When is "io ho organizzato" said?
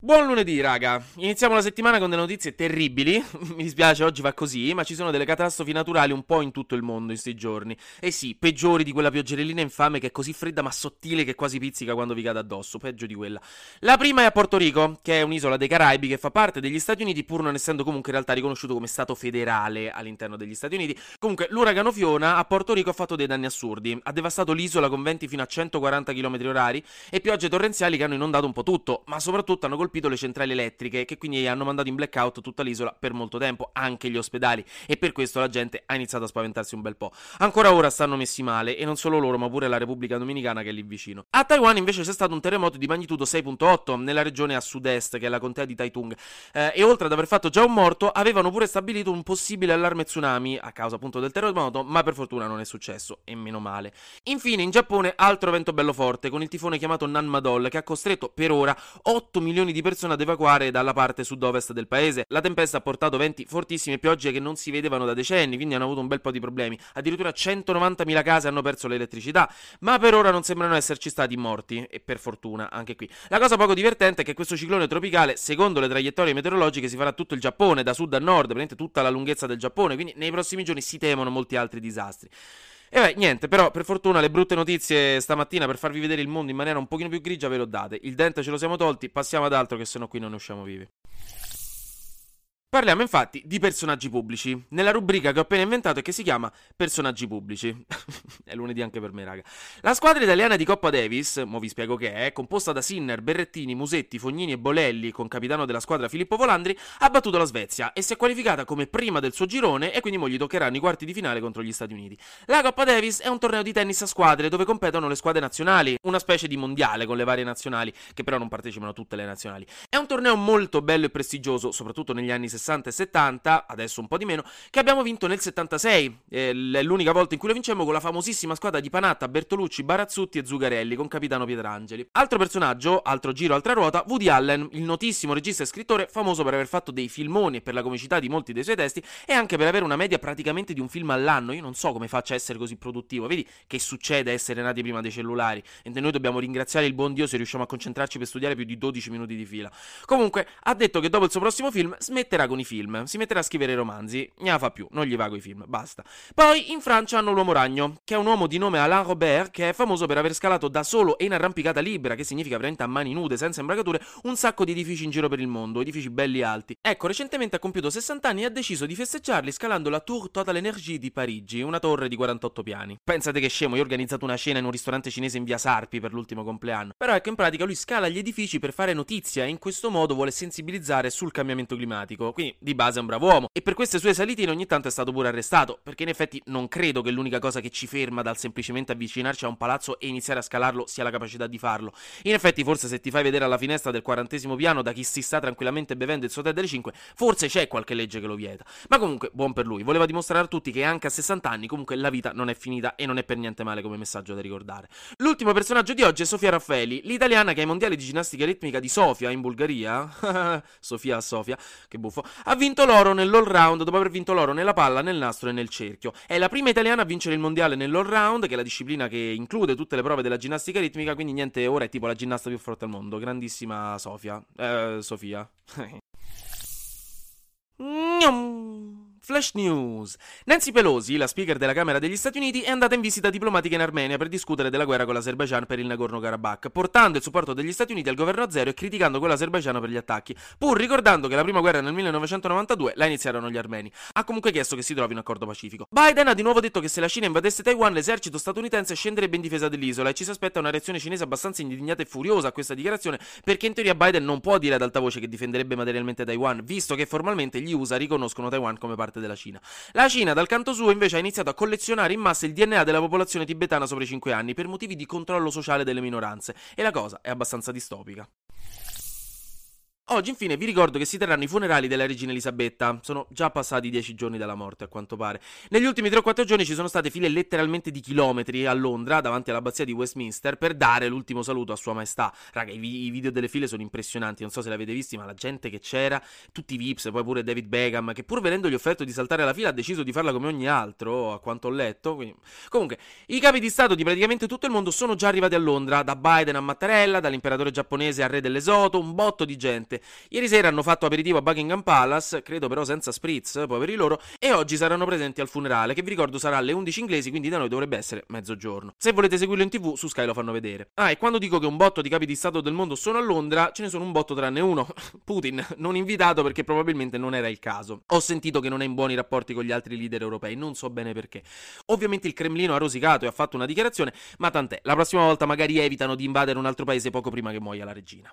173.74-174.24